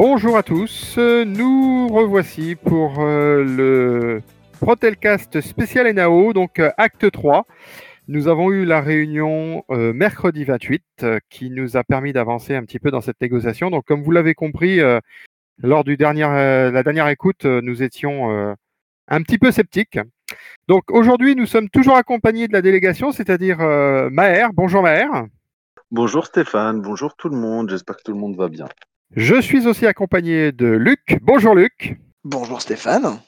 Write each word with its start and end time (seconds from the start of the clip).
Bonjour 0.00 0.36
à 0.36 0.44
tous, 0.44 0.96
nous 0.96 1.88
revoici 1.88 2.54
pour 2.54 3.00
euh, 3.00 3.42
le 3.42 4.22
Protelcast 4.60 5.40
spécial 5.40 5.92
NAO, 5.92 6.32
donc 6.32 6.60
euh, 6.60 6.70
acte 6.78 7.10
3. 7.10 7.46
Nous 8.06 8.28
avons 8.28 8.52
eu 8.52 8.64
la 8.64 8.80
réunion 8.80 9.64
euh, 9.72 9.92
mercredi 9.92 10.44
28 10.44 10.84
euh, 11.02 11.18
qui 11.28 11.50
nous 11.50 11.76
a 11.76 11.82
permis 11.82 12.12
d'avancer 12.12 12.54
un 12.54 12.62
petit 12.62 12.78
peu 12.78 12.92
dans 12.92 13.00
cette 13.00 13.20
négociation. 13.20 13.70
Donc 13.70 13.86
comme 13.86 14.04
vous 14.04 14.12
l'avez 14.12 14.34
compris, 14.34 14.78
lors 15.58 15.84
euh, 15.84 16.70
la 16.70 16.82
dernière 16.84 17.08
écoute, 17.08 17.44
nous 17.44 17.82
étions 17.82 18.54
un 19.08 19.22
petit 19.22 19.38
peu 19.38 19.50
sceptiques. 19.50 19.98
Donc 20.68 20.92
aujourd'hui, 20.92 21.34
nous 21.34 21.46
sommes 21.46 21.70
toujours 21.70 21.96
accompagnés 21.96 22.46
de 22.46 22.52
la 22.52 22.62
délégation, 22.62 23.10
c'est-à-dire 23.10 23.58
Maher. 24.12 24.50
Bonjour 24.54 24.80
Maher. 24.80 25.26
Bonjour 25.90 26.24
Stéphane, 26.24 26.82
bonjour 26.82 27.16
tout 27.16 27.30
le 27.30 27.36
monde, 27.36 27.70
j'espère 27.70 27.96
que 27.96 28.02
tout 28.04 28.12
le 28.12 28.18
monde 28.18 28.36
va 28.36 28.48
bien. 28.48 28.68
Je 29.16 29.40
suis 29.40 29.66
aussi 29.66 29.86
accompagné 29.86 30.52
de 30.52 30.66
Luc. 30.66 31.18
Bonjour 31.22 31.54
Luc. 31.54 31.96
Bonjour 32.24 32.60
Stéphane. 32.60 33.18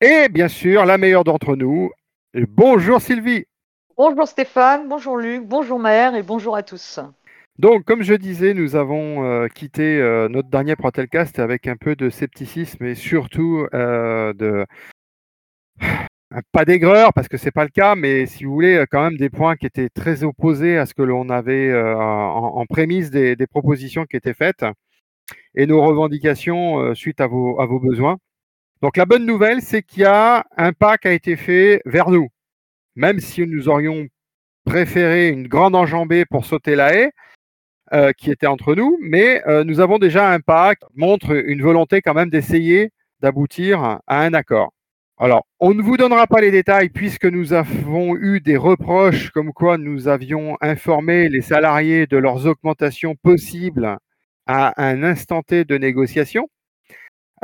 Et 0.00 0.28
bien 0.28 0.48
sûr, 0.48 0.84
la 0.84 0.98
meilleure 0.98 1.24
d'entre 1.24 1.56
nous. 1.56 1.90
Bonjour 2.34 3.00
Sylvie. 3.00 3.46
Bonjour 3.96 4.28
Stéphane, 4.28 4.88
bonjour 4.88 5.16
Luc, 5.16 5.46
bonjour 5.46 5.78
Maher 5.78 6.16
et 6.16 6.22
bonjour 6.22 6.56
à 6.56 6.62
tous. 6.62 7.00
Donc, 7.58 7.84
comme 7.84 8.02
je 8.02 8.12
disais, 8.12 8.52
nous 8.52 8.76
avons 8.76 9.24
euh, 9.24 9.48
quitté 9.48 9.98
euh, 9.98 10.28
notre 10.28 10.50
dernier 10.50 10.76
Protelcast 10.76 11.38
avec 11.38 11.66
un 11.66 11.76
peu 11.76 11.96
de 11.96 12.10
scepticisme 12.10 12.84
et 12.84 12.94
surtout 12.94 13.66
euh, 13.72 14.34
de 14.34 14.66
pas 16.52 16.64
d'aigreur 16.64 17.12
parce 17.12 17.28
que 17.28 17.36
c'est 17.36 17.50
pas 17.52 17.64
le 17.64 17.70
cas, 17.70 17.94
mais 17.94 18.26
si 18.26 18.44
vous 18.44 18.52
voulez, 18.52 18.84
quand 18.90 19.02
même 19.02 19.16
des 19.16 19.30
points 19.30 19.56
qui 19.56 19.66
étaient 19.66 19.88
très 19.88 20.24
opposés 20.24 20.76
à 20.78 20.86
ce 20.86 20.94
que 20.94 21.02
l'on 21.02 21.28
avait 21.30 21.68
euh, 21.70 21.96
en, 21.96 22.56
en 22.58 22.66
prémisse 22.66 23.10
des, 23.10 23.36
des 23.36 23.46
propositions 23.46 24.04
qui 24.06 24.16
étaient 24.16 24.34
faites 24.34 24.64
et 25.54 25.66
nos 25.66 25.82
revendications 25.82 26.80
euh, 26.80 26.94
suite 26.94 27.20
à 27.20 27.26
vos, 27.26 27.60
à 27.60 27.66
vos 27.66 27.80
besoins. 27.80 28.18
Donc, 28.82 28.96
la 28.96 29.06
bonne 29.06 29.26
nouvelle, 29.26 29.62
c'est 29.62 29.82
qu'il 29.82 30.02
y 30.02 30.06
a 30.06 30.44
un 30.56 30.72
pas 30.72 30.98
qui 30.98 31.08
a 31.08 31.12
été 31.12 31.36
fait 31.36 31.80
vers 31.86 32.10
nous, 32.10 32.28
même 32.94 33.20
si 33.20 33.46
nous 33.46 33.68
aurions 33.68 34.06
préféré 34.64 35.28
une 35.28 35.48
grande 35.48 35.74
enjambée 35.74 36.24
pour 36.26 36.44
sauter 36.44 36.74
la 36.76 36.94
haie 36.94 37.12
euh, 37.94 38.12
qui 38.12 38.30
était 38.30 38.46
entre 38.46 38.74
nous, 38.74 38.98
mais 39.00 39.42
euh, 39.48 39.64
nous 39.64 39.80
avons 39.80 39.98
déjà 39.98 40.30
un 40.32 40.40
pas 40.40 40.74
qui 40.74 40.86
montre 40.96 41.32
une 41.32 41.62
volonté 41.62 42.02
quand 42.02 42.14
même 42.14 42.30
d'essayer 42.30 42.90
d'aboutir 43.20 44.00
à 44.06 44.22
un 44.24 44.34
accord. 44.34 44.72
Alors, 45.18 45.46
on 45.60 45.72
ne 45.72 45.80
vous 45.80 45.96
donnera 45.96 46.26
pas 46.26 46.42
les 46.42 46.50
détails 46.50 46.90
puisque 46.90 47.24
nous 47.24 47.54
avons 47.54 48.16
eu 48.16 48.40
des 48.40 48.58
reproches 48.58 49.30
comme 49.30 49.54
quoi 49.54 49.78
nous 49.78 50.08
avions 50.08 50.58
informé 50.60 51.30
les 51.30 51.40
salariés 51.40 52.06
de 52.06 52.18
leurs 52.18 52.46
augmentations 52.46 53.14
possibles 53.14 53.96
à 54.46 54.74
un 54.76 55.02
instant 55.02 55.40
T 55.42 55.64
de 55.64 55.78
négociation. 55.78 56.50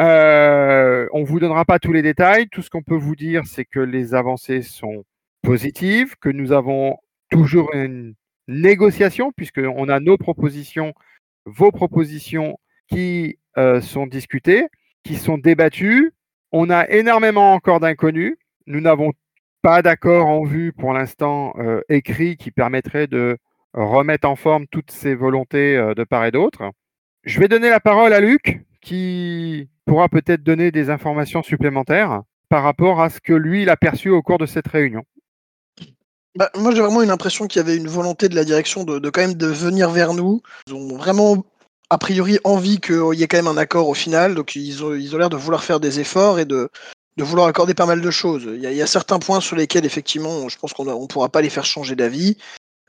Euh, 0.00 1.06
on 1.15 1.20
ne 1.20 1.25
vous 1.25 1.41
donnera 1.41 1.65
pas 1.65 1.78
tous 1.78 1.95
les 1.95 2.03
détails. 2.03 2.47
Tout 2.48 2.61
ce 2.61 2.69
qu'on 2.69 2.83
peut 2.83 2.95
vous 2.97 3.17
dire, 3.17 3.47
c'est 3.47 3.65
que 3.65 3.81
les 3.81 4.15
avancées 4.15 4.61
sont 4.61 5.05
positives, 5.41 6.17
que 6.20 6.28
nous 6.28 6.53
avons 6.53 6.98
toujours 7.31 7.73
une 7.73 8.15
négociation, 8.48 9.33
puisqu'on 9.34 9.89
a 9.89 9.98
nos 9.98 10.19
propositions, 10.19 10.93
vos 11.47 11.70
propositions 11.70 12.59
qui 12.89 13.39
euh, 13.56 13.81
sont 13.81 14.06
discutées, 14.06 14.66
qui 15.04 15.16
sont 15.16 15.39
débattues. 15.39 16.12
On 16.53 16.71
a 16.71 16.89
énormément 16.91 17.55
encore 17.55 17.81
d'inconnus. 17.81 18.37
Nous 18.67 18.81
n'avons 18.81 19.13
pas 19.63 19.81
d'accord 19.81 20.27
en 20.27 20.45
vue 20.45 20.73
pour 20.73 20.93
l'instant 20.93 21.55
euh, 21.59 21.81
écrit 21.89 22.37
qui 22.37 22.51
permettrait 22.51 23.07
de 23.07 23.39
remettre 23.73 24.29
en 24.29 24.37
forme 24.37 24.67
toutes 24.67 24.91
ces 24.91 25.15
volontés 25.15 25.77
euh, 25.77 25.95
de 25.95 26.05
part 26.05 26.27
et 26.27 26.31
d'autre. 26.31 26.71
Je 27.25 27.41
vais 27.41 27.49
donner 27.49 27.71
la 27.71 27.81
parole 27.81 28.13
à 28.13 28.21
Luc, 28.21 28.65
qui 28.81 29.71
pourra 29.87 30.09
peut-être 30.09 30.43
donner 30.43 30.71
des 30.71 30.91
informations 30.91 31.43
supplémentaires 31.43 32.23
par 32.49 32.65
rapport 32.65 33.01
à 33.01 33.09
ce 33.09 33.21
que 33.21 33.33
lui, 33.33 33.63
il 33.63 33.71
a 33.71 33.77
perçu 33.77 34.11
au 34.11 34.21
cours 34.23 34.39
de 34.39 34.47
cette 34.47 34.69
réunion. 34.69 35.05
Bah, 36.34 36.51
moi 36.57 36.75
j'ai 36.75 36.81
vraiment 36.81 37.03
une 37.03 37.11
impression 37.11 37.47
qu'il 37.47 37.61
y 37.61 37.65
avait 37.65 37.77
une 37.77 37.89
volonté 37.89 38.31
de 38.31 38.34
la 38.34 38.45
direction 38.45 38.84
de, 38.84 39.11
quand 39.11 39.21
même 39.21 39.34
de 39.34 39.47
venir 39.47 39.91
vers 39.91 40.15
nous. 40.15 40.41
Ils 40.67 40.75
ont 40.75 40.97
vraiment 40.97 41.45
a 41.92 41.98
priori 41.98 42.38
envie 42.42 42.80
qu'il 42.80 43.12
y 43.12 43.22
ait 43.22 43.28
quand 43.28 43.36
même 43.36 43.47
un 43.47 43.58
accord 43.58 43.86
au 43.86 43.92
final, 43.92 44.34
donc 44.34 44.56
ils 44.56 44.82
ont 44.82 45.19
l'air 45.19 45.28
de 45.28 45.36
vouloir 45.36 45.62
faire 45.62 45.78
des 45.78 46.00
efforts 46.00 46.38
et 46.38 46.47
de, 46.47 46.70
vouloir 47.19 47.48
accorder 47.48 47.75
pas 47.75 47.84
mal 47.84 48.00
de 48.00 48.10
choses. 48.10 48.44
Il 48.47 48.62
y, 48.62 48.80
a, 48.80 48.86
certains 48.86 49.19
points 49.19 49.42
sur 49.42 49.56
lesquels 49.56 49.84
effectivement 49.84 50.48
je 50.48 50.56
pense 50.56 50.72
qu'on 50.72 50.86
ne 50.86 51.06
pourra 51.06 51.28
pas 51.28 51.42
les 51.42 51.50
faire 51.50 51.66
changer 51.66 51.94
d'avis. 51.94 52.38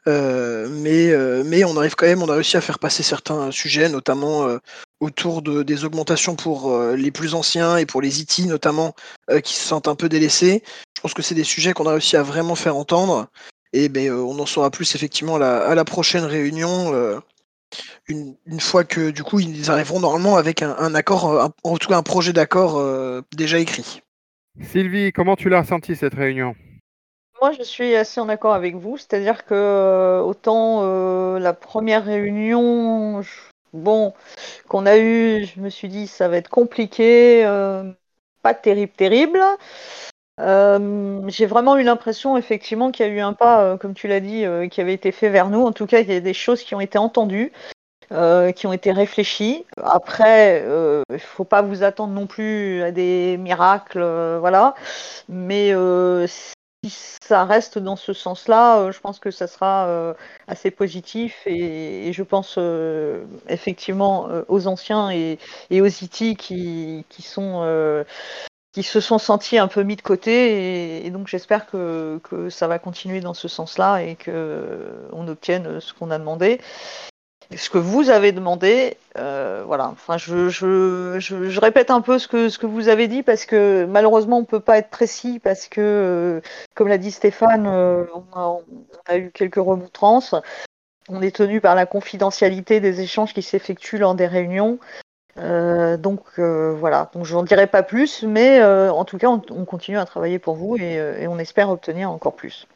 Euh, 0.07 0.69
mais, 0.69 1.09
euh, 1.09 1.43
mais 1.45 1.65
on 1.65 1.75
arrive 1.75 1.95
quand 1.95 2.05
même, 2.05 2.23
on 2.23 2.29
a 2.29 2.35
réussi 2.35 2.55
à 2.55 2.61
faire 2.61 2.79
passer 2.79 3.03
certains 3.03 3.51
sujets, 3.51 3.89
notamment 3.89 4.47
euh, 4.47 4.59
autour 5.01 5.41
de, 5.41 5.63
des 5.63 5.83
augmentations 5.83 6.37
pour 6.37 6.73
les 6.95 7.11
plus 7.11 7.35
anciens 7.35 7.75
et 7.75 7.85
pour 7.85 8.01
les 8.01 8.21
IT 8.21 8.45
notamment, 8.45 8.95
qui 9.43 9.53
se 9.53 9.67
sentent 9.67 9.89
un 9.89 9.95
peu 9.95 10.07
délaissés. 10.07 10.63
Je 10.95 11.01
pense 11.01 11.13
que 11.13 11.21
c'est 11.21 11.35
des 11.35 11.43
sujets 11.43 11.73
qu'on 11.73 11.87
a 11.87 11.91
réussi 11.91 12.15
à 12.15 12.23
vraiment 12.23 12.55
faire 12.55 12.77
entendre. 12.77 13.27
Et 13.73 13.89
ben, 13.89 14.13
on 14.13 14.39
en 14.39 14.45
saura 14.45 14.71
plus 14.71 14.95
effectivement 14.95 15.35
à 15.35 15.75
la, 15.75 15.83
prochaine 15.83 16.23
réunion, 16.23 17.21
une, 18.07 18.35
une 18.45 18.59
fois 18.59 18.83
que 18.83 19.09
du 19.11 19.23
coup 19.23 19.39
ils 19.39 19.69
arriveront 19.71 19.99
normalement 19.99 20.35
avec 20.37 20.61
un, 20.61 20.75
un 20.77 20.95
accord, 20.95 21.31
euh, 21.31 21.45
un- 21.45 21.53
en 21.63 21.77
tout 21.77 21.89
cas 21.89 21.97
un 21.97 22.03
projet 22.03 22.33
d'accord 22.33 22.77
euh, 22.77 23.21
déjà 23.35 23.59
écrit. 23.59 24.01
Sylvie, 24.61 25.11
comment 25.11 25.35
tu 25.35 25.49
l'as 25.49 25.61
ressenti 25.61 25.95
cette 25.95 26.13
réunion? 26.13 26.55
Moi 27.41 27.51
je 27.57 27.63
suis 27.63 27.95
assez 27.95 28.21
en 28.21 28.29
accord 28.29 28.53
avec 28.53 28.75
vous, 28.75 28.97
c'est-à-dire 28.97 29.45
que 29.45 29.53
euh, 29.53 30.21
autant 30.21 30.81
euh, 30.83 31.39
la 31.39 31.53
première 31.53 32.05
réunion, 32.05 33.21
je- 33.21 33.31
bon, 33.73 34.13
qu'on 34.69 34.85
a 34.85 34.97
eue, 34.97 35.45
je 35.45 35.59
me 35.59 35.69
suis 35.69 35.89
dit 35.89 36.07
ça 36.07 36.27
va 36.27 36.37
être 36.37 36.49
compliqué, 36.49 37.45
euh, 37.45 37.91
pas 38.43 38.53
terrible, 38.53 38.93
terrible. 38.95 39.41
Euh, 40.39 41.21
j'ai 41.27 41.45
vraiment 41.45 41.77
eu 41.77 41.83
l'impression 41.83 42.37
effectivement 42.37 42.91
qu'il 42.91 43.05
y 43.05 43.09
a 43.09 43.11
eu 43.11 43.19
un 43.19 43.33
pas, 43.33 43.63
euh, 43.63 43.77
comme 43.77 43.93
tu 43.93 44.07
l'as 44.07 44.19
dit, 44.19 44.45
euh, 44.45 44.67
qui 44.67 44.81
avait 44.81 44.93
été 44.93 45.11
fait 45.11 45.29
vers 45.29 45.49
nous. 45.49 45.61
En 45.61 45.71
tout 45.71 45.85
cas, 45.85 45.99
il 45.99 46.11
y 46.11 46.15
a 46.15 46.19
des 46.19 46.33
choses 46.33 46.63
qui 46.63 46.75
ont 46.75 46.81
été 46.81 46.97
entendues. 46.97 47.51
qui 48.55 48.67
ont 48.67 48.73
été 48.73 48.91
réfléchis. 48.91 49.65
Après, 49.81 50.63
il 51.09 51.19
faut 51.19 51.45
pas 51.45 51.63
vous 51.63 51.81
attendre 51.81 52.13
non 52.13 52.27
plus 52.27 52.83
à 52.83 52.91
des 52.91 53.37
miracles, 53.37 54.03
voilà. 54.39 54.75
Mais 55.29 55.73
si 56.85 57.17
ça 57.23 57.43
reste 57.45 57.79
dans 57.79 57.95
ce 57.95 58.13
sens-là, 58.13 58.91
je 58.91 58.99
pense 58.99 59.17
que 59.17 59.31
ça 59.31 59.47
sera 59.47 60.13
assez 60.47 60.69
positif 60.69 61.41
et, 61.47 62.13
je 62.13 62.21
pense 62.21 62.59
effectivement 63.49 64.29
aux 64.47 64.67
anciens 64.67 65.09
et, 65.09 65.39
aux 65.71 65.87
IT 65.87 66.37
qui, 66.37 67.05
qui 67.09 67.21
sont 67.23 67.63
qui 68.73 68.83
se 68.83 68.99
sont 68.99 69.19
sentis 69.19 69.57
un 69.57 69.67
peu 69.67 69.83
mis 69.83 69.95
de 69.95 70.01
côté 70.01 71.05
et, 71.05 71.09
donc 71.11 71.27
j'espère 71.27 71.67
que, 71.67 72.19
ça 72.49 72.67
va 72.67 72.79
continuer 72.79 73.21
dans 73.21 73.33
ce 73.33 73.47
sens-là 73.47 74.03
et 74.03 74.15
que 74.15 75.07
on 75.13 75.27
obtienne 75.27 75.79
ce 75.79 75.93
qu'on 75.93 76.11
a 76.11 76.19
demandé 76.19 76.59
ce 77.55 77.69
que 77.69 77.77
vous 77.77 78.09
avez 78.09 78.31
demandé, 78.31 78.97
euh, 79.17 79.63
voilà. 79.65 79.87
Enfin, 79.89 80.17
je, 80.17 80.49
je, 80.49 81.17
je, 81.19 81.59
répète 81.59 81.91
un 81.91 82.01
peu 82.01 82.19
ce 82.19 82.27
que, 82.27 82.49
ce 82.49 82.57
que 82.57 82.65
vous 82.65 82.87
avez 82.87 83.07
dit 83.07 83.23
parce 83.23 83.45
que 83.45 83.85
malheureusement 83.85 84.39
on 84.39 84.45
peut 84.45 84.59
pas 84.59 84.77
être 84.77 84.89
précis 84.89 85.39
parce 85.39 85.67
que, 85.67 85.81
euh, 85.81 86.41
comme 86.75 86.87
l'a 86.87 86.97
dit 86.97 87.11
Stéphane, 87.11 87.67
euh, 87.67 88.05
on, 88.13 88.39
a, 88.39 88.47
on 88.47 88.63
a 89.05 89.17
eu 89.17 89.31
quelques 89.31 89.55
remontrances. 89.55 90.35
On 91.09 91.21
est 91.21 91.35
tenu 91.35 91.59
par 91.59 91.75
la 91.75 91.85
confidentialité 91.85 92.79
des 92.79 93.01
échanges 93.01 93.33
qui 93.33 93.41
s'effectuent 93.41 93.97
lors 93.97 94.15
des 94.15 94.27
réunions. 94.27 94.79
Euh, 95.37 95.97
donc 95.97 96.21
euh, 96.37 96.73
voilà, 96.73 97.09
donc 97.13 97.25
je 97.25 97.33
n'en 97.33 97.43
dirai 97.43 97.67
pas 97.67 97.81
plus, 97.81 98.23
mais 98.23 98.59
euh, 98.61 98.91
en 98.91 99.03
tout 99.03 99.17
cas 99.17 99.29
on, 99.29 99.41
on 99.49 99.65
continue 99.65 99.97
à 99.97 100.05
travailler 100.05 100.37
pour 100.37 100.55
vous 100.55 100.77
et, 100.77 100.95
et 101.21 101.27
on 101.27 101.39
espère 101.39 101.69
obtenir 101.69 102.11
encore 102.11 102.35
plus. 102.35 102.67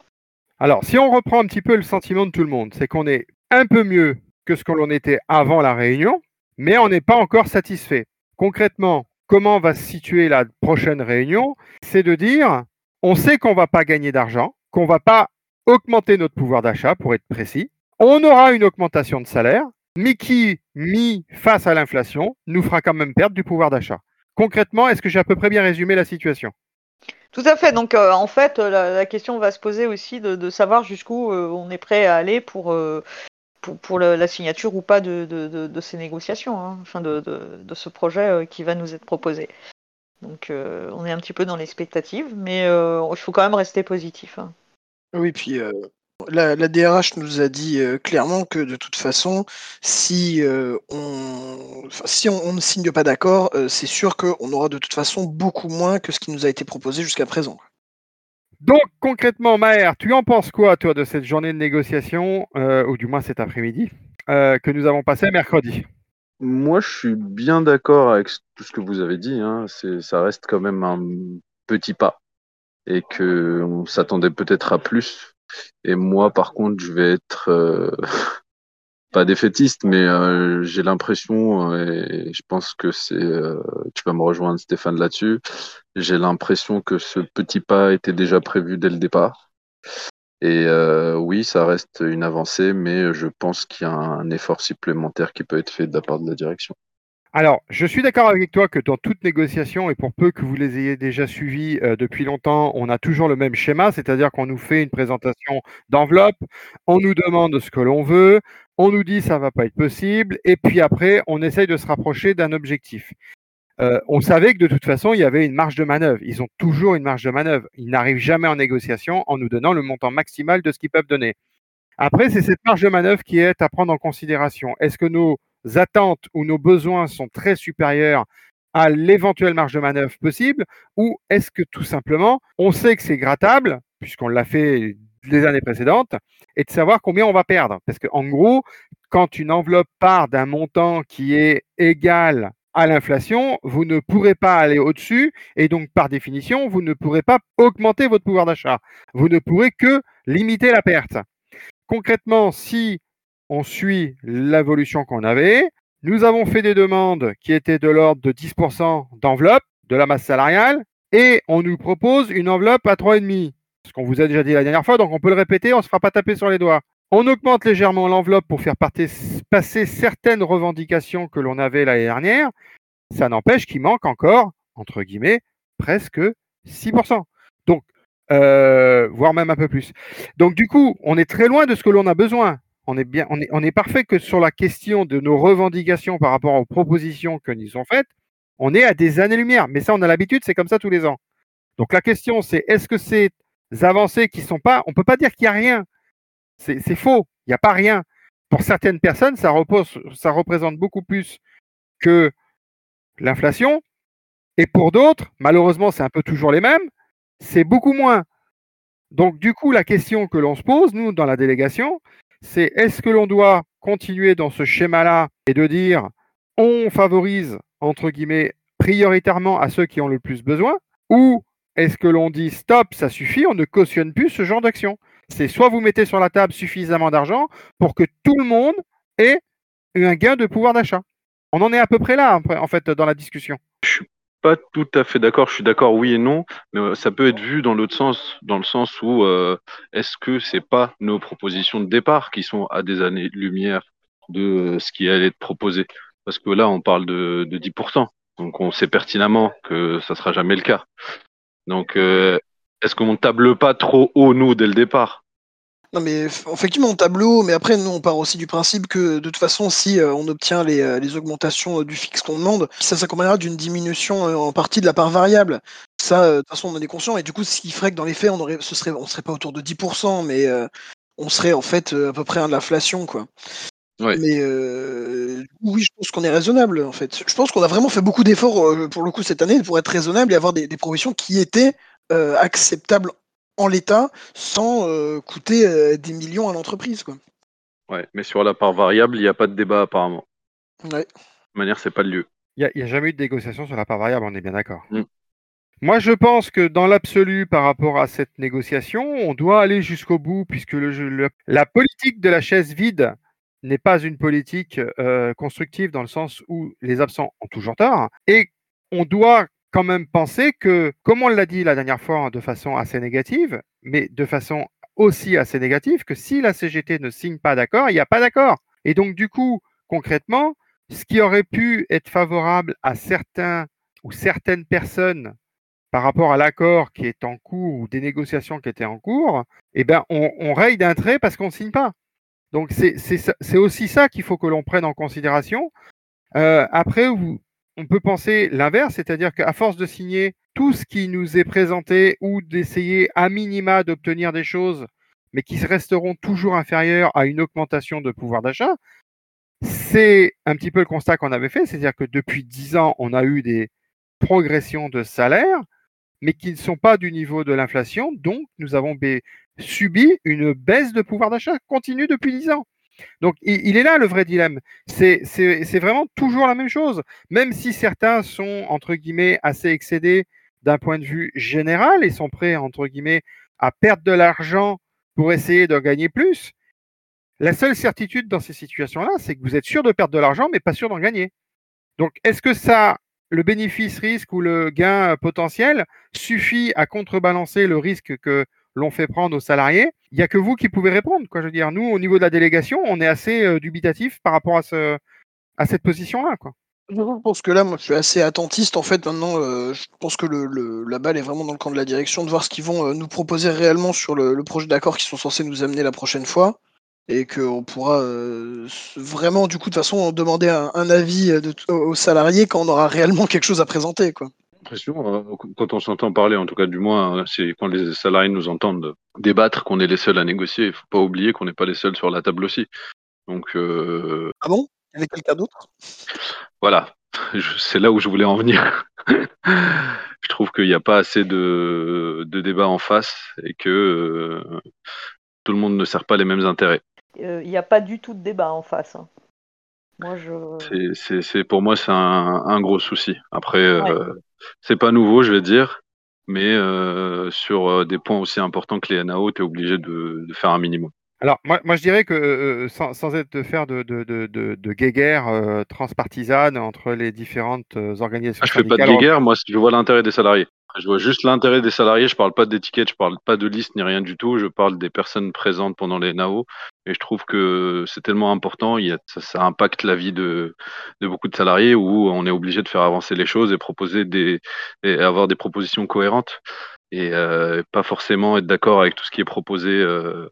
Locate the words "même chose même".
366.54-367.52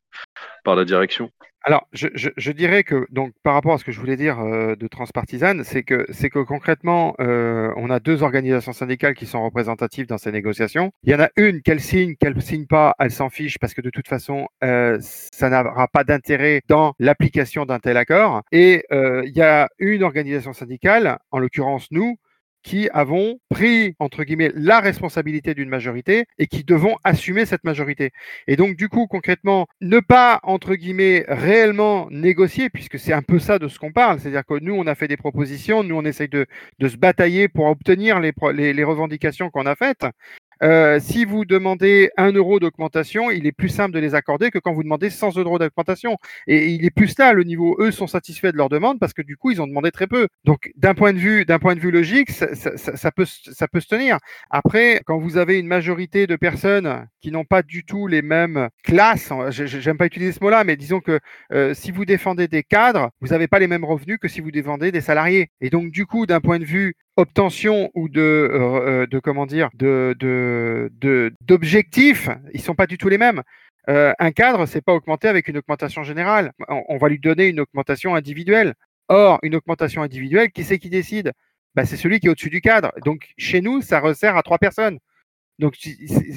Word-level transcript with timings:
par 0.65 0.77
la 0.77 0.85
direction. 0.85 1.31
Alors, 1.69 1.89
je, 1.93 2.53
dirais 2.53 2.85
que, 2.85 3.09
donc, 3.11 3.33
par 3.43 3.55
rapport 3.55 3.73
à 3.73 3.79
ce 3.79 3.85
que 3.85 3.91
je 3.91 3.99
voulais 3.99 4.17
dire 4.17 4.39
euh, 4.39 4.77
de 4.77 4.87
transpartisane, 4.87 5.65
c'est 5.65 5.83
que, 5.83 6.07
c'est 6.11 6.31
que 6.31 6.39
concrètement, 6.39 7.17
euh, 7.19 7.73
on 7.77 7.91
a 7.91 7.99
deux 7.99 8.23
organisations 8.23 8.73
syndicales 8.73 9.15
qui 9.15 9.27
sont 9.27 9.43
représentatives 9.43 10.07
dans 10.07 10.17
ces 10.17 10.31
négociations. 10.31 10.93
Il 11.03 11.11
y 11.11 11.15
en 11.17 11.19
a 11.19 11.29
une 11.37 11.63
qu'elle 11.63 11.81
signe, 11.81 12.15
qu'elle 12.15 12.41
signe 12.41 12.67
pas, 12.67 12.95
elle 13.01 13.11
s'en 13.11 13.31
fiche 13.31 13.59
parce 13.59 13.75
que 13.75 13.81
de 13.81 13.91
toute 13.91 14.07
façon, 14.07 14.47
euh, 14.63 14.99
ça 15.01 15.51
n'aura 15.51 15.89
pas 15.89 16.05
d'intérêt 16.05 16.63
dans 16.69 16.95
l'application 17.01 17.67
d'un 17.67 17.81
tel 17.81 17.97
accord. 17.97 18.43
Et 18.53 18.85
il 18.93 19.33
y 19.35 19.43
a 19.43 19.69
une 19.81 20.05
organisation 20.05 20.53
syndicale, 20.53 21.19
en 21.33 21.41
l'occurrence 21.41 21.89
nous, 21.91 22.17
qui 22.67 22.89
avons 22.93 23.39
pris, 23.49 23.95
entre 24.01 24.25
guillemets, 24.25 24.51
la 24.57 24.81
responsabilité 24.81 25.55
d'une 25.55 25.69
majorité 25.69 26.25
et 26.37 26.49
qui 26.49 26.65
devons 26.65 26.97
assumer 27.05 27.47
cette 27.47 27.63
majorité. 27.63 28.11
Et 28.49 28.57
donc, 28.57 28.77
du 28.77 28.89
coup, 28.89 29.07
concrètement, 29.07 29.69
ne 29.81 30.01
pas, 30.01 30.41
entre 30.43 30.75
guillemets, 30.75 31.25
réellement 31.29 32.09
négocier, 32.11 32.69
puisque 32.69 32.99
c'est 32.99 33.13
un 33.13 33.23
peu 33.23 33.39
ça 33.39 33.61
de 33.61 33.69
ce 33.69 33.79
qu'on 33.79 33.93
parle, 33.93 34.19
c'est-à-dire 34.19 34.45
que 34.45 34.59
nous, 34.59 34.75
on 34.75 34.89
a 34.89 34.97
fait 34.97 35.07
des 35.07 35.17
propositions, 35.17 35.85
nous, 35.85 35.95
on 35.95 36.05
essaye 36.05 36.29
de, 36.29 36.45
de 36.81 36.89
se 36.89 36.97
batailler 36.97 37.47
pour 37.47 37.67
obtenir 37.67 38.19
les, 38.19 38.33
les, 38.53 38.73
les 38.73 38.85
revendications 38.85 39.49
qu'on 39.49 39.67
a 39.67 39.77
faites, 39.77 40.05
euh, 40.63 40.99
si 41.01 41.25
vous 41.25 41.45
demandez 41.45 42.11
un 42.17 42.33
euro 42.33 42.59
d'augmentation, 42.61 43.31
il 43.31 43.47
est 43.47 43.53
plus 43.53 43.69
simple 43.69 43.93
de 43.93 43.99
les 43.99 44.15
accorder 44.15 44.51
que 44.51 44.59
quand 44.59 44.73
vous 44.73 44.83
demandez 44.83 45.11
100 45.11 45.37
euros 45.37 45.59
d'augmentation. 45.59 46.17
Et 46.47 46.69
il 46.69 46.85
est 46.85 46.91
plus 46.91 47.19
là 47.19 47.33
le 47.33 47.45
niveau. 47.45 47.77
Eux 47.81 47.91
sont 47.91 48.07
satisfaits 48.07 48.53
de 48.53 48.57
leur 48.57 48.69
demande 48.69 48.99
parce 48.99 49.13
que 49.13 49.23
du 49.23 49.37
coup, 49.37 49.51
ils 49.51 49.61
ont 49.61 49.67
demandé 49.67 49.91
très 49.91 50.07
peu. 50.07 50.29
Donc, 50.45 50.71
d'un 50.77 50.95
point 50.95 51.13
de 51.13 51.19
vue, 51.19 51.45
d'un 51.45 51.59
point 51.59 51.75
de 51.75 51.81
vue 51.81 51.91
logique, 51.91 52.31
ça, 52.31 52.55
ça, 52.55 52.77
ça, 52.77 53.11
peut, 53.11 53.27
ça 53.27 53.69
peut 53.69 53.81
se 53.81 53.89
tenir. 53.89 54.19
Après, 54.51 55.01
quand 55.05 55.19
vous 55.19 55.37
avez 55.37 55.59
une 55.59 55.67
majorité 55.67 56.27
de 56.27 56.37
personnes 56.37 57.07
qui 57.21 57.31
n'ont 57.31 57.45
pas 57.45 57.63
du 57.63 57.85
tout 57.85 58.07
les 58.07 58.23
mêmes 58.23 58.69
classes, 58.83 59.33
j'aime 59.51 59.99
pas 59.99 60.07
utiliser 60.07 60.33
ce 60.33 60.43
mot-là, 60.43 60.65
mais 60.65 60.77
disons 60.77 61.01
que 61.01 61.21
euh, 61.53 61.75
si 61.75 61.91
vous 61.91 62.05
défendez 62.05 62.49
des 62.49 62.63
cadres, 62.63 63.11
vous 63.21 63.29
n'avez 63.29 63.49
pas 63.49 63.59
les 63.59 63.67
mêmes 63.67 63.85
revenus 63.85 64.19
que 64.21 64.29
si 64.29 64.41
vous 64.41 64.51
défendez 64.51 64.93
des 64.93 65.01
salariés. 65.01 65.51
Et 65.61 65.71
donc, 65.71 65.91
du 65.91 66.07
coup, 66.07 66.27
d'un 66.27 66.41
point 66.41 66.59
de 66.59 66.65
vue 66.65 66.95
obtention 67.17 67.91
ou 67.95 68.09
de, 68.09 68.21
euh, 68.21 69.03
euh, 69.03 69.07
de 69.07 69.19
comment 69.19 69.47
dire 69.47 69.71
de 69.75 70.15
d'objectifs, 71.41 72.29
ils 72.55 72.61
sont 72.61 72.75
pas 72.75 72.87
du 72.87 72.99
tout 72.99 73.09
les 73.09 73.19
mêmes. 73.19 73.43
Euh, 73.89 74.13
un 74.19 74.33
cadre, 74.33 74.67
c'est 74.67 74.83
pas 74.83 74.93
augmenter 74.93 75.29
avec 75.29 75.49
une 75.49 75.59
augmentation 75.59 76.03
générale. 76.03 76.53
On, 76.69 76.99
va 76.99 77.09
lui 77.09 77.19
donner 77.21 77.47
une 77.47 77.61
augmentation 77.61 78.15
individuelle. 78.15 78.75
Or, 79.09 79.39
une 79.43 79.55
augmentation 79.55 80.03
individuelle, 80.03 80.51
qui 80.51 80.65
c'est 80.65 80.79
qui 80.79 80.91
décide? 80.91 81.33
Bah, 81.75 81.87
C'est 81.87 81.97
celui 81.97 82.19
qui 82.19 82.27
est 82.27 82.31
au-dessus 82.31 82.51
du 82.51 82.61
cadre. 82.61 82.93
Donc, 83.05 83.29
chez 83.39 83.61
nous, 83.61 83.83
ça 83.83 84.01
resserre 84.01 84.37
à 84.37 84.43
trois 84.43 84.59
personnes. 84.59 84.99
Donc 85.59 85.75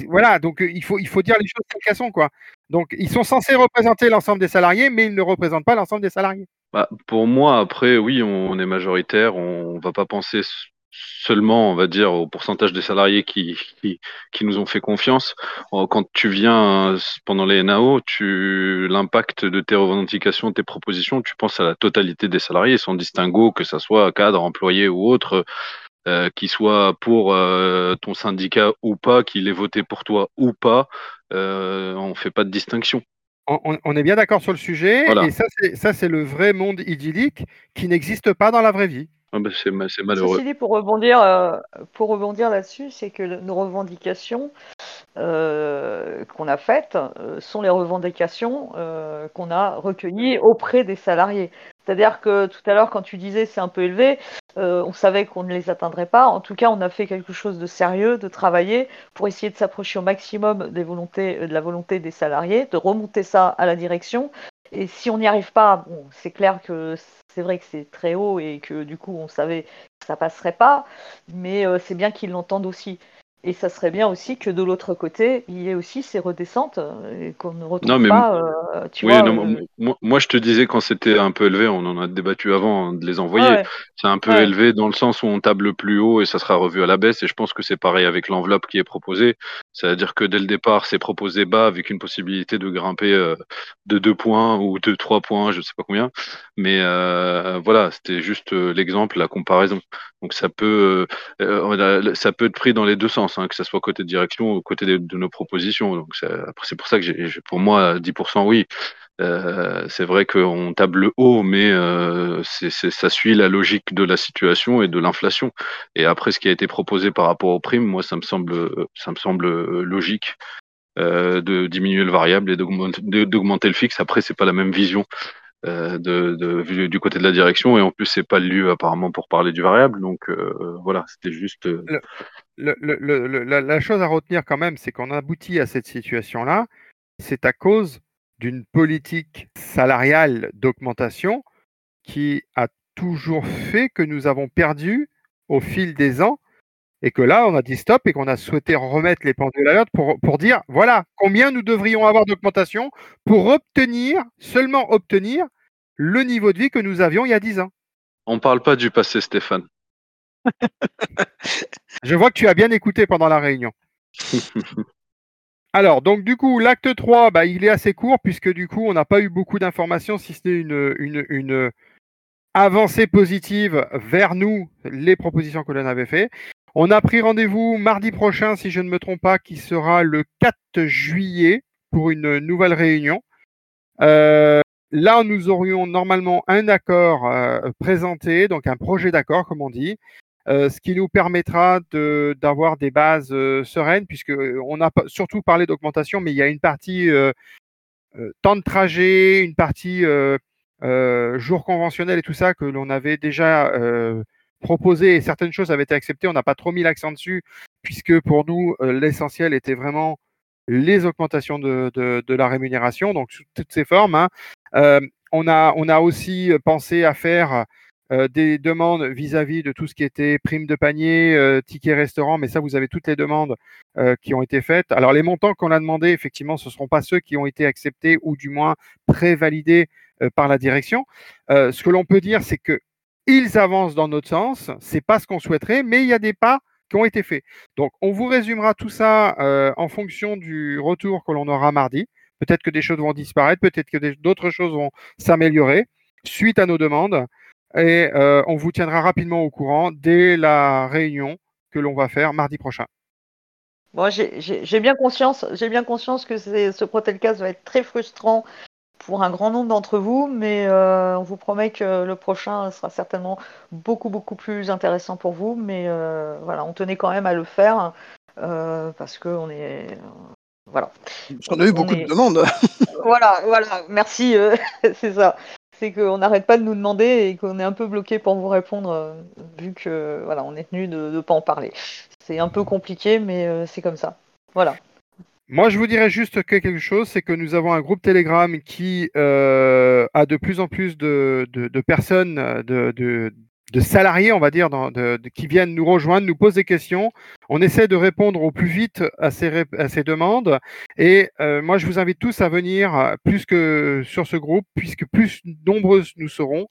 voilà, 0.08 0.38
donc 0.38 0.60
il 0.66 0.82
faut 0.82 0.98
il 0.98 1.06
faut 1.06 1.20
dire 1.20 1.36
les 1.38 1.46
choses 1.46 1.64
telles 1.68 1.82
qu'elles 1.84 1.96
sont 1.96 2.10
quoi. 2.10 2.30
Donc 2.70 2.94
ils 2.98 3.10
sont 3.10 3.22
censés 3.22 3.54
représenter 3.54 4.08
l'ensemble 4.08 4.40
des 4.40 4.48
salariés, 4.48 4.88
mais 4.88 5.06
ils 5.06 5.14
ne 5.14 5.20
représentent 5.20 5.64
pas 5.64 5.74
l'ensemble 5.74 6.00
des 6.00 6.08
salariés. 6.08 6.46
Bah, 6.72 6.88
pour 7.06 7.26
moi, 7.26 7.58
après, 7.58 7.98
oui, 7.98 8.22
on, 8.22 8.58
est 8.58 8.66
majoritaire, 8.66 9.34
on, 9.36 9.80
va 9.80 9.92
pas 9.92 10.06
penser 10.06 10.42
seulement, 10.90 11.70
on 11.70 11.74
va 11.74 11.86
dire, 11.86 12.12
au 12.12 12.26
pourcentage 12.26 12.72
des 12.72 12.82
salariés 12.82 13.22
qui, 13.24 13.56
qui, 14.32 14.44
nous 14.44 14.58
ont 14.58 14.66
fait 14.66 14.80
confiance. 14.80 15.34
Euh, 15.72 15.86
quand 15.86 16.10
tu 16.12 16.28
viens 16.28 16.96
pendant 17.24 17.46
les 17.46 17.62
NAO, 17.62 18.00
tu 18.00 18.88
l'impact 18.88 19.44
de 19.44 19.60
tes 19.60 19.76
revendications, 19.76 20.52
tes 20.52 20.62
propositions, 20.62 21.22
tu 21.22 21.34
penses 21.36 21.60
à 21.60 21.64
la 21.64 21.74
totalité 21.74 22.28
des 22.28 22.38
salariés, 22.38 22.78
sans 22.78 22.94
distinguo, 22.94 23.52
que 23.52 23.64
ça 23.64 23.78
soit 23.78 24.12
cadre, 24.12 24.42
employé 24.42 24.88
ou 24.88 25.08
autre, 25.08 25.44
euh, 26.08 26.30
qui 26.34 26.48
soit 26.48 26.96
pour 26.98 27.34
euh, 27.34 27.94
ton 28.00 28.14
syndicat 28.14 28.72
ou 28.82 28.96
pas, 28.96 29.22
qu'il 29.22 29.48
ait 29.48 29.52
voté 29.52 29.82
pour 29.82 30.02
toi 30.02 30.30
ou 30.38 30.54
pas, 30.54 30.88
euh, 31.34 31.94
on 31.94 32.14
fait 32.14 32.30
pas 32.30 32.44
de 32.44 32.50
distinction 32.50 33.02
on, 33.46 33.96
est 33.96 34.02
bien 34.02 34.16
d'accord 34.16 34.40
sur 34.40 34.52
le 34.52 34.58
sujet, 34.58 35.06
et 35.24 35.30
ça, 35.74 35.92
c'est 35.92 36.08
le 36.08 36.22
vrai 36.22 36.52
monde 36.52 36.82
idyllique 36.86 37.44
qui 37.74 37.88
n'existe 37.88 38.32
pas 38.32 38.50
dans 38.50 38.60
la 38.60 38.70
vraie 38.70 38.86
vie. 38.86 39.08
Ah 39.32 39.38
bah, 39.38 39.50
c'est 39.54 39.70
malheureux. 39.70 40.54
pour 40.54 40.70
rebondir, 40.70 41.22
euh, 41.22 41.56
pour 41.92 42.08
rebondir 42.08 42.50
là-dessus, 42.50 42.90
c'est 42.90 43.10
que 43.10 43.22
nos 43.22 43.54
revendications 43.54 44.50
euh, 45.16 46.24
qu'on 46.24 46.48
a 46.48 46.56
faites 46.56 46.96
euh, 46.96 47.40
sont 47.40 47.62
les 47.62 47.68
revendications 47.68 48.72
qu'on 49.34 49.50
a 49.50 49.76
recueillies 49.76 50.38
auprès 50.38 50.82
des 50.82 50.96
salariés. 50.96 51.52
C'est-à-dire 51.84 52.20
que 52.20 52.46
tout 52.46 52.62
à 52.66 52.74
l'heure, 52.74 52.90
quand 52.90 53.02
tu 53.02 53.16
disais 53.18 53.46
c'est 53.46 53.60
un 53.60 53.68
peu 53.68 53.82
élevé, 53.82 54.18
on 54.56 54.92
savait 54.92 55.26
qu'on 55.26 55.44
ne 55.44 55.52
les 55.52 55.70
atteindrait 55.70 56.06
pas. 56.06 56.26
En 56.26 56.40
tout 56.40 56.56
cas, 56.56 56.68
on 56.68 56.80
a 56.80 56.88
fait 56.90 57.06
quelque 57.06 57.32
chose 57.32 57.58
de 57.58 57.66
sérieux, 57.66 58.18
de 58.18 58.28
travailler 58.28 58.88
pour 59.14 59.28
essayer 59.28 59.50
de 59.50 59.56
s'approcher 59.56 59.98
au 59.98 60.02
maximum 60.02 60.70
de 60.70 61.46
la 61.52 61.60
volonté 61.60 61.98
des 62.00 62.10
salariés, 62.10 62.66
de 62.70 62.76
remonter 62.76 63.22
ça 63.22 63.48
à 63.48 63.66
la 63.66 63.76
direction. 63.76 64.30
Et 64.72 64.86
si 64.86 65.10
on 65.10 65.18
n'y 65.18 65.26
arrive 65.26 65.52
pas, 65.52 65.84
c'est 66.12 66.30
clair 66.30 66.60
que 66.62 66.94
c'est 67.34 67.42
vrai 67.42 67.58
que 67.58 67.64
c'est 67.64 67.90
très 67.90 68.14
haut 68.14 68.38
et 68.38 68.60
que 68.60 68.84
du 68.84 68.96
coup 68.98 69.12
on 69.16 69.28
savait 69.28 69.64
que 70.00 70.06
ça 70.06 70.16
passerait 70.16 70.52
pas, 70.56 70.84
mais 71.32 71.66
euh, 71.66 71.78
c'est 71.78 71.94
bien 71.94 72.10
qu'ils 72.10 72.30
l'entendent 72.30 72.66
aussi. 72.66 72.98
Et 73.42 73.54
ça 73.54 73.70
serait 73.70 73.90
bien 73.90 74.06
aussi 74.06 74.36
que 74.36 74.50
de 74.50 74.62
l'autre 74.62 74.92
côté, 74.92 75.44
il 75.48 75.62
y 75.62 75.70
ait 75.70 75.74
aussi 75.74 76.02
ces 76.02 76.18
redescentes 76.18 76.76
euh, 76.76 77.28
et 77.28 77.32
qu'on 77.32 77.54
ne 77.54 77.64
retrouve 77.64 77.90
Non, 77.90 77.98
mais 77.98 78.08
pas, 78.10 78.34
euh, 78.74 78.88
tu 78.92 79.06
Oui, 79.06 79.12
vois. 79.12 79.22
non, 79.22 79.46
euh, 79.46 79.64
moi, 79.78 79.96
moi, 80.02 80.18
je 80.18 80.28
te 80.28 80.36
disais 80.36 80.66
quand 80.66 80.80
c'était 80.80 81.18
un 81.18 81.30
peu 81.30 81.46
élevé, 81.46 81.66
on 81.66 81.78
en 81.86 81.98
a 81.98 82.06
débattu 82.06 82.52
avant 82.52 82.88
hein, 82.88 82.92
de 82.92 83.06
les 83.06 83.18
envoyer. 83.18 83.48
ouais, 83.48 83.64
C'est 83.96 84.08
un 84.08 84.18
peu 84.18 84.30
ouais. 84.30 84.42
élevé 84.42 84.74
dans 84.74 84.86
le 84.88 84.92
sens 84.92 85.22
où 85.22 85.26
on 85.26 85.40
table 85.40 85.72
plus 85.72 85.98
haut 85.98 86.20
et 86.20 86.26
ça 86.26 86.38
sera 86.38 86.56
revu 86.56 86.82
à 86.82 86.86
la 86.86 86.98
baisse. 86.98 87.22
Et 87.22 87.26
je 87.26 87.32
pense 87.34 87.54
que 87.54 87.62
c'est 87.62 87.78
pareil 87.78 88.04
avec 88.04 88.28
l'enveloppe 88.28 88.66
qui 88.66 88.76
est 88.76 88.84
proposée. 88.84 89.36
C'est-à-dire 89.72 90.12
que 90.14 90.24
dès 90.24 90.38
le 90.38 90.46
départ, 90.46 90.84
c'est 90.84 90.98
proposé 90.98 91.46
bas 91.46 91.66
avec 91.66 91.88
une 91.88 91.98
possibilité 91.98 92.58
de 92.58 92.68
grimper 92.68 93.14
euh, 93.14 93.36
de 93.86 93.98
deux 93.98 94.14
points 94.14 94.58
ou 94.58 94.78
de 94.78 94.94
trois 94.94 95.22
points, 95.22 95.50
je 95.52 95.62
sais 95.62 95.72
pas 95.74 95.82
combien. 95.82 96.10
Mais 96.58 96.80
voilà, 97.60 97.90
c'était 97.90 98.20
juste 98.20 98.52
l'exemple, 98.52 99.18
la 99.18 99.28
comparaison. 99.28 99.80
Donc 100.22 100.34
ça 100.34 100.50
peut, 100.50 101.06
ça 102.14 102.32
peut 102.32 102.44
être 102.46 102.54
pris 102.54 102.74
dans 102.74 102.84
les 102.84 102.96
deux 102.96 103.08
sens, 103.08 103.29
hein, 103.38 103.48
que 103.48 103.54
ce 103.54 103.64
soit 103.64 103.80
côté 103.80 104.04
direction 104.04 104.52
ou 104.52 104.62
côté 104.62 104.86
de, 104.86 105.16
nos 105.16 105.28
propositions. 105.28 105.96
Donc 105.96 106.08
c'est 106.14 106.76
pour 106.76 106.86
ça 106.86 107.00
que 107.00 107.40
pour 107.40 107.58
moi, 107.58 107.98
10% 107.98 108.46
oui. 108.46 108.66
Euh, 109.20 109.84
c'est 109.88 110.04
vrai 110.04 110.24
qu'on 110.24 110.72
table 110.72 111.10
haut, 111.16 111.42
mais 111.42 111.70
euh, 111.70 112.42
ça 112.42 113.10
suit 113.10 113.34
la 113.34 113.48
logique 113.48 113.92
de 113.92 114.02
la 114.04 114.16
situation 114.16 114.82
et 114.82 114.88
de 114.88 114.98
l'inflation. 114.98 115.52
Et 115.94 116.06
après, 116.06 116.32
ce 116.32 116.40
qui 116.40 116.48
a 116.48 116.52
été 116.52 116.66
proposé 116.66 117.10
par 117.10 117.26
rapport 117.26 117.50
aux 117.50 117.60
primes, 117.60 117.84
moi, 117.84 118.02
ça 118.02 118.16
me 118.16 118.22
semble, 118.22 118.70
ça 118.94 119.10
me 119.10 119.16
semble 119.16 119.46
euh, 119.46 119.82
logique 119.82 120.36
de 120.96 121.66
diminuer 121.66 122.04
le 122.04 122.10
variable 122.10 122.50
et 122.50 122.56
d'augmenter, 122.58 123.68
le 123.68 123.74
fixe. 123.74 124.00
Après, 124.00 124.20
c'est 124.20 124.34
pas 124.34 124.44
la 124.44 124.52
même 124.52 124.70
vision 124.70 125.06
vu 125.64 126.88
du 126.88 127.00
côté 127.00 127.18
de 127.18 127.24
la 127.24 127.32
direction, 127.32 127.76
et 127.78 127.80
en 127.80 127.90
plus, 127.90 128.06
c'est 128.06 128.26
pas 128.26 128.38
le 128.38 128.48
lieu 128.48 128.70
apparemment 128.70 129.12
pour 129.12 129.28
parler 129.28 129.52
du 129.52 129.62
variable. 129.62 130.00
Donc 130.00 130.28
euh, 130.28 130.76
voilà, 130.82 131.04
c'était 131.08 131.32
juste. 131.32 131.66
euh, 131.66 131.84
Le- 132.56 133.44
la 133.60 133.80
chose 133.80 134.02
à 134.02 134.06
retenir 134.06 134.44
quand 134.44 134.58
même, 134.58 134.76
c'est 134.76 134.92
qu'on 134.92 135.10
aboutit 135.10 135.60
à 135.60 135.66
cette 135.66 135.86
situation-là, 135.86 136.66
c'est 137.18 137.44
à 137.44 137.52
cause 137.52 138.00
d'une 138.38 138.64
politique 138.64 139.48
salariale 139.56 140.50
d'augmentation 140.54 141.44
qui 142.02 142.42
a 142.56 142.68
toujours 142.94 143.46
fait 143.46 143.88
que 143.90 144.02
nous 144.02 144.26
avons 144.26 144.48
perdu 144.48 145.08
au 145.48 145.60
fil 145.60 145.94
des 145.94 146.22
ans 146.22 146.38
et 147.02 147.10
que 147.10 147.22
là, 147.22 147.46
on 147.46 147.54
a 147.54 147.62
dit 147.62 147.76
stop 147.76 148.06
et 148.06 148.12
qu'on 148.12 148.28
a 148.28 148.36
souhaité 148.36 148.74
remettre 148.74 149.24
les 149.24 149.34
pendules 149.34 149.68
à 149.68 149.74
l'heure 149.74 149.90
pour, 149.92 150.18
pour 150.20 150.38
dire, 150.38 150.62
voilà, 150.68 151.04
combien 151.16 151.50
nous 151.50 151.62
devrions 151.62 152.06
avoir 152.06 152.26
d'augmentation 152.26 152.90
pour 153.24 153.46
obtenir, 153.46 154.22
seulement 154.38 154.92
obtenir, 154.92 155.46
le 155.96 156.22
niveau 156.22 156.52
de 156.52 156.58
vie 156.58 156.70
que 156.70 156.78
nous 156.78 157.00
avions 157.00 157.24
il 157.24 157.30
y 157.30 157.34
a 157.34 157.40
10 157.40 157.60
ans. 157.60 157.70
On 158.26 158.38
parle 158.38 158.62
pas 158.62 158.76
du 158.76 158.90
passé, 158.90 159.20
Stéphane. 159.20 159.66
Je 162.02 162.14
vois 162.14 162.28
que 162.28 162.38
tu 162.38 162.48
as 162.48 162.54
bien 162.54 162.70
écouté 162.70 163.06
pendant 163.06 163.28
la 163.28 163.40
réunion. 163.40 163.72
Alors, 165.72 166.02
donc 166.02 166.24
du 166.24 166.36
coup, 166.36 166.58
l'acte 166.58 166.94
3, 166.96 167.30
bah, 167.30 167.46
il 167.46 167.64
est 167.64 167.68
assez 167.68 167.94
court 167.94 168.18
puisque 168.22 168.52
du 168.52 168.66
coup, 168.66 168.86
on 168.86 168.92
n'a 168.92 169.04
pas 169.04 169.20
eu 169.20 169.28
beaucoup 169.28 169.58
d'informations, 169.58 170.18
si 170.18 170.34
ce 170.34 170.40
n'est 170.44 170.54
une, 170.54 170.94
une, 170.98 171.26
une 171.28 171.70
avancée 172.54 173.06
positive 173.06 173.86
vers 173.92 174.34
nous, 174.34 174.68
les 174.84 175.14
propositions 175.14 175.62
que 175.62 175.72
l'on 175.72 175.86
avait 175.86 176.06
fait. 176.06 176.30
On 176.76 176.92
a 176.92 177.00
pris 177.00 177.20
rendez-vous 177.20 177.78
mardi 177.78 178.12
prochain, 178.12 178.54
si 178.54 178.70
je 178.70 178.80
ne 178.80 178.88
me 178.88 179.00
trompe 179.00 179.20
pas, 179.20 179.40
qui 179.40 179.56
sera 179.56 180.04
le 180.04 180.22
4 180.38 180.86
juillet 180.86 181.64
pour 181.90 182.10
une 182.10 182.38
nouvelle 182.38 182.74
réunion. 182.74 183.22
Euh, 184.00 184.60
là, 184.92 185.24
nous 185.24 185.48
aurions 185.48 185.88
normalement 185.88 186.44
un 186.46 186.68
accord 186.68 187.26
euh, 187.26 187.60
présenté, 187.80 188.46
donc 188.46 188.68
un 188.68 188.76
projet 188.76 189.10
d'accord, 189.10 189.46
comme 189.46 189.62
on 189.62 189.70
dit. 189.70 189.96
Euh, 190.48 190.68
ce 190.68 190.80
qui 190.80 190.94
nous 190.94 191.08
permettra 191.08 191.80
d'avoir 191.90 192.76
des 192.76 192.92
bases 192.92 193.34
sereines, 193.64 194.06
puisque 194.06 194.32
on 194.64 194.80
a 194.80 194.90
surtout 195.06 195.42
parlé 195.42 195.66
d'augmentation, 195.66 196.20
mais 196.20 196.30
il 196.30 196.36
y 196.36 196.42
a 196.42 196.46
une 196.46 196.60
partie 196.60 197.10
temps 198.42 198.56
de 198.56 198.62
trajet, 198.62 199.42
une 199.42 199.56
partie 199.56 200.04
jour 201.34 201.64
conventionnel 201.64 202.20
et 202.20 202.22
tout 202.22 202.32
ça 202.32 202.54
que 202.54 202.64
l'on 202.64 202.90
avait 202.90 203.16
déjà 203.16 203.72
proposé 204.60 205.16
et 205.16 205.20
certaines 205.20 205.52
choses 205.52 205.70
avaient 205.70 205.84
été 205.84 205.94
acceptées. 205.94 206.28
On 206.28 206.32
n'a 206.32 206.42
pas 206.42 206.54
trop 206.54 206.72
mis 206.72 206.82
l'accent 206.82 207.12
dessus, 207.12 207.42
puisque 207.82 208.20
pour 208.20 208.46
nous, 208.46 208.76
euh, 208.80 208.92
l'essentiel 208.92 209.54
était 209.54 209.74
vraiment 209.74 210.18
les 210.70 211.04
augmentations 211.04 211.58
de, 211.58 212.22
la 212.28 212.48
rémunération, 212.48 213.12
donc 213.12 213.32
sous 213.32 213.42
toutes 213.54 213.72
ces 213.72 213.84
formes. 213.84 214.14
hein. 214.14 214.28
Euh, 214.76 215.00
on, 215.32 215.48
a, 215.48 216.00
aussi 216.00 216.52
pensé 216.64 217.04
à 217.04 217.12
faire 217.14 217.66
euh, 218.12 218.28
des 218.28 218.58
demandes 218.58 219.02
vis-à-vis 219.02 219.62
de 219.62 219.72
tout 219.72 219.86
ce 219.86 219.94
qui 219.94 220.04
était 220.04 220.38
prime 220.38 220.66
de 220.66 220.76
panier, 220.76 221.34
euh, 221.34 221.60
ticket 221.60 221.94
restaurant, 221.94 222.38
mais 222.38 222.48
ça, 222.48 222.60
vous 222.60 222.76
avez 222.76 222.88
toutes 222.88 223.08
les 223.08 223.16
demandes 223.16 223.56
qui 224.22 224.34
ont 224.34 224.42
été 224.42 224.62
faites. 224.62 224.92
Alors, 224.92 225.12
les 225.12 225.22
montants 225.22 225.52
qu'on 225.54 225.72
a 225.72 225.80
demandé, 225.80 226.10
effectivement, 226.10 226.56
ce 226.56 226.68
ne 226.68 226.72
seront 226.72 226.86
pas 226.86 227.02
ceux 227.02 227.18
qui 227.18 227.36
ont 227.36 227.44
été 227.44 227.66
acceptés 227.66 228.18
ou 228.22 228.36
du 228.36 228.48
moins 228.48 228.76
prévalidés 229.06 229.88
par 230.36 230.46
la 230.46 230.58
direction. 230.58 231.06
Ce 231.48 231.82
que 231.82 231.90
l'on 231.90 232.04
peut 232.04 232.20
dire, 232.20 232.44
c'est 232.44 232.56
que 232.56 232.78
ils 233.26 233.58
avancent 233.58 233.94
dans 233.94 234.08
notre 234.08 234.28
sens. 234.28 234.70
C'est 234.80 235.00
pas 235.00 235.18
ce 235.18 235.26
qu'on 235.26 235.38
souhaiterait, 235.38 235.82
mais 235.82 236.02
il 236.02 236.08
y 236.08 236.12
a 236.12 236.18
des 236.18 236.32
pas 236.32 236.60
qui 236.88 236.96
ont 236.96 237.04
été 237.04 237.22
faits. 237.22 237.44
Donc, 237.76 237.92
on 238.02 238.10
vous 238.12 238.26
résumera 238.26 238.74
tout 238.74 238.88
ça 238.88 239.36
euh, 239.38 239.72
en 239.76 239.88
fonction 239.88 240.36
du 240.36 240.78
retour 240.80 241.24
que 241.24 241.32
l'on 241.32 241.46
aura 241.48 241.72
mardi. 241.72 242.06
Peut-être 242.40 242.62
que 242.62 242.70
des 242.70 242.82
choses 242.82 242.98
vont 242.98 243.12
disparaître, 243.12 243.60
peut-être 243.60 243.90
que 243.90 244.14
d'autres 244.14 244.50
choses 244.50 244.72
vont 244.72 244.90
s'améliorer 245.18 245.86
suite 246.24 246.58
à 246.58 246.66
nos 246.66 246.78
demandes. 246.78 247.26
Et 247.76 248.10
euh, 248.14 248.42
on 248.46 248.56
vous 248.56 248.72
tiendra 248.72 249.00
rapidement 249.00 249.42
au 249.42 249.50
courant 249.50 249.92
dès 249.92 250.36
la 250.36 250.88
réunion 250.88 251.38
que 251.70 251.78
l'on 251.78 251.94
va 251.94 252.08
faire 252.08 252.32
mardi 252.32 252.58
prochain. 252.58 252.86
Moi, 253.92 254.10
j'ai- 254.10 254.80
bien 254.80 254.94
conscience, 254.94 255.44
j'ai 255.52 255.68
bien 255.68 255.84
conscience 255.84 256.24
que 256.24 256.36
ce 256.38 256.84
Protelcast 256.84 257.40
va 257.40 257.50
être 257.50 257.64
très 257.64 257.82
frustrant 257.82 258.44
pour 259.04 259.22
un 259.22 259.30
grand 259.30 259.50
nombre 259.50 259.68
d'entre 259.68 259.98
vous, 259.98 260.28
mais 260.28 260.66
euh, 260.66 261.18
on 261.18 261.22
vous 261.22 261.36
promet 261.36 261.70
que 261.70 262.04
le 262.04 262.16
prochain 262.16 262.70
sera 262.70 262.90
certainement 262.90 263.38
beaucoup 263.72 264.08
beaucoup 264.10 264.34
plus 264.34 264.70
intéressant 264.70 265.16
pour 265.16 265.32
vous. 265.32 265.54
Mais 265.56 265.86
euh, 265.88 266.38
voilà, 266.42 266.64
on 266.64 266.72
tenait 266.72 266.96
quand 266.96 267.10
même 267.10 267.26
à 267.26 267.32
le 267.32 267.44
faire 267.44 267.92
euh, 268.38 268.92
parce 268.96 269.18
que 269.18 269.28
on 269.28 269.50
est 269.50 269.86
voilà. 270.70 270.90
Parce 271.28 271.46
qu'on 271.48 271.60
a 271.60 271.66
eu 271.66 271.72
beaucoup 271.72 271.94
est- 271.94 272.04
de 272.04 272.08
demandes. 272.08 272.44
Voilà, 273.02 273.40
voilà, 273.46 273.66
merci, 273.88 274.36
c'est 274.94 275.14
ça. 275.14 275.36
C'est 275.78 275.90
qu'on 275.92 276.18
n'arrête 276.18 276.44
pas 276.44 276.58
de 276.58 276.62
nous 276.62 276.74
demander 276.74 277.28
et 277.30 277.36
qu'on 277.36 277.58
est 277.58 277.64
un 277.64 277.72
peu 277.72 277.86
bloqué 277.86 278.18
pour 278.18 278.34
vous 278.34 278.48
répondre, 278.48 279.14
vu 279.58 279.72
que 279.72 280.20
voilà, 280.26 280.44
on 280.44 280.54
est 280.54 280.64
tenu 280.64 280.86
de 280.86 281.08
ne 281.10 281.20
pas 281.22 281.32
en 281.32 281.40
parler. 281.40 281.72
C'est 282.22 282.38
un 282.38 282.48
peu 282.50 282.62
compliqué, 282.62 283.18
mais 283.18 283.66
c'est 283.66 283.80
comme 283.80 283.96
ça. 283.96 284.18
Voilà. 284.52 284.74
Moi, 285.52 285.68
je 285.68 285.78
vous 285.78 285.88
dirais 285.88 286.10
juste 286.10 286.44
que 286.44 286.54
quelque 286.54 286.78
chose, 286.78 287.08
c'est 287.08 287.22
que 287.22 287.32
nous 287.32 287.56
avons 287.56 287.72
un 287.72 287.80
groupe 287.80 288.00
Telegram 288.00 288.60
qui 288.60 289.10
euh, 289.16 290.06
a 290.14 290.24
de 290.24 290.36
plus 290.36 290.60
en 290.60 290.68
plus 290.68 290.96
de, 290.96 291.44
personnes, 291.84 292.36
de, 292.36 293.32
salariés, 293.80 294.30
on 294.30 294.38
va 294.38 294.52
dire, 294.52 294.68
qui 295.34 295.48
viennent 295.48 295.74
nous 295.74 295.84
rejoindre, 295.84 296.24
nous 296.24 296.36
posent 296.36 296.54
des 296.54 296.62
questions. 296.62 297.10
On 297.48 297.60
essaie 297.60 297.88
de 297.88 297.96
répondre 297.96 298.40
au 298.44 298.52
plus 298.52 298.68
vite 298.68 299.02
à 299.18 299.32
ces, 299.32 299.50
demandes. 300.04 300.60
Et 300.96 301.30
euh, 301.40 301.60
moi, 301.62 301.78
je 301.78 301.86
vous 301.86 301.98
invite 301.98 302.20
tous 302.20 302.40
à 302.40 302.48
venir 302.48 303.16
plus 303.24 303.44
que 303.44 304.02
sur 304.04 304.28
ce 304.28 304.36
groupe, 304.36 304.66
puisque 304.76 305.04
plus 305.06 305.42
nombreux 305.66 306.04
nous 306.16 306.28
serons 306.28 306.68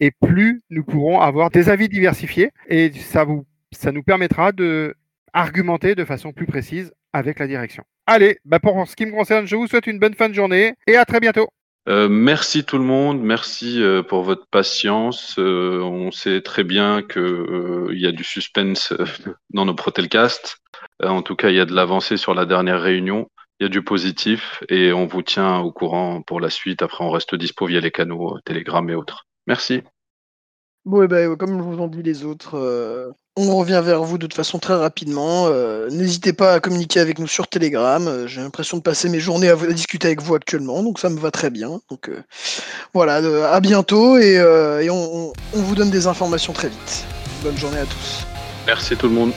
et 0.00 0.10
plus 0.10 0.60
nous 0.68 0.84
pourrons 0.84 1.18
avoir 1.20 1.48
des 1.48 1.70
avis 1.70 1.88
diversifiés. 1.88 2.50
Et 2.68 2.92
ça, 2.92 3.24
vous, 3.24 3.46
ça 3.72 3.90
nous 3.90 4.02
permettra 4.02 4.52
de 4.52 4.94
argumenter 5.32 5.94
de 5.94 6.04
façon 6.04 6.32
plus 6.32 6.46
précise 6.46 6.92
avec 7.12 7.38
la 7.38 7.46
direction. 7.46 7.84
Allez, 8.06 8.38
bah 8.44 8.60
pour 8.60 8.86
ce 8.88 8.96
qui 8.96 9.06
me 9.06 9.12
concerne, 9.12 9.46
je 9.46 9.56
vous 9.56 9.66
souhaite 9.66 9.86
une 9.86 9.98
bonne 9.98 10.14
fin 10.14 10.28
de 10.28 10.34
journée 10.34 10.74
et 10.86 10.96
à 10.96 11.04
très 11.04 11.20
bientôt. 11.20 11.48
Euh, 11.88 12.08
merci 12.10 12.64
tout 12.64 12.76
le 12.76 12.84
monde, 12.84 13.22
merci 13.22 13.82
euh, 13.82 14.02
pour 14.02 14.22
votre 14.22 14.46
patience. 14.46 15.36
Euh, 15.38 15.80
on 15.80 16.10
sait 16.10 16.42
très 16.42 16.62
bien 16.62 17.02
que 17.02 17.18
euh, 17.18 17.88
il 17.94 18.00
y 18.00 18.06
a 18.06 18.12
du 18.12 18.24
suspense 18.24 18.92
dans 19.50 19.64
nos 19.64 19.74
Protelcast. 19.74 20.58
Euh, 21.02 21.08
en 21.08 21.22
tout 21.22 21.34
cas, 21.34 21.48
il 21.48 21.56
y 21.56 21.60
a 21.60 21.64
de 21.64 21.74
l'avancée 21.74 22.18
sur 22.18 22.34
la 22.34 22.44
dernière 22.44 22.82
réunion. 22.82 23.28
Il 23.60 23.64
y 23.64 23.66
a 23.66 23.70
du 23.70 23.82
positif 23.82 24.62
et 24.68 24.92
on 24.92 25.06
vous 25.06 25.22
tient 25.22 25.58
au 25.60 25.72
courant 25.72 26.22
pour 26.22 26.40
la 26.40 26.50
suite. 26.50 26.82
Après, 26.82 27.02
on 27.02 27.10
reste 27.10 27.34
dispo 27.34 27.66
via 27.66 27.80
les 27.80 27.90
canaux 27.90 28.36
euh, 28.36 28.40
Telegram 28.44 28.88
et 28.90 28.94
autres. 28.94 29.26
Merci. 29.46 29.82
Bon, 30.84 31.02
et 31.02 31.08
ben, 31.08 31.36
comme 31.36 31.60
vous 31.60 31.80
ont 31.80 31.88
dit 31.88 32.02
les 32.02 32.24
autres, 32.24 32.54
euh, 32.54 33.10
on 33.38 33.56
revient 33.56 33.80
vers 33.84 34.02
vous 34.02 34.18
de 34.18 34.26
toute 34.26 34.34
façon 34.34 34.58
très 34.58 34.74
rapidement. 34.74 35.46
Euh, 35.46 35.88
N'hésitez 35.90 36.32
pas 36.32 36.54
à 36.54 36.60
communiquer 36.60 37.00
avec 37.00 37.18
nous 37.18 37.26
sur 37.26 37.46
Telegram. 37.46 38.06
Euh, 38.06 38.26
J'ai 38.26 38.40
l'impression 38.40 38.76
de 38.76 38.82
passer 38.82 39.08
mes 39.08 39.20
journées 39.20 39.48
à, 39.48 39.56
discuter 39.56 40.08
avec 40.08 40.22
vous 40.22 40.34
actuellement, 40.34 40.82
donc 40.82 40.98
ça 40.98 41.08
me 41.08 41.18
va 41.18 41.30
très 41.30 41.50
bien. 41.50 41.80
Donc 41.90 42.08
euh, 42.08 42.22
voilà, 42.94 43.16
à 43.52 43.60
bientôt 43.60 44.18
et, 44.18 44.40
on 44.90 45.32
vous 45.54 45.74
donne 45.74 45.90
des 45.90 46.06
informations 46.06 46.52
très 46.52 46.68
vite. 46.68 47.04
Bonne 47.42 47.56
journée 47.56 47.78
à 47.78 47.84
tous. 47.84 48.26
Merci 48.66 48.96
tout 48.96 49.08
le 49.08 49.14
monde. 49.14 49.32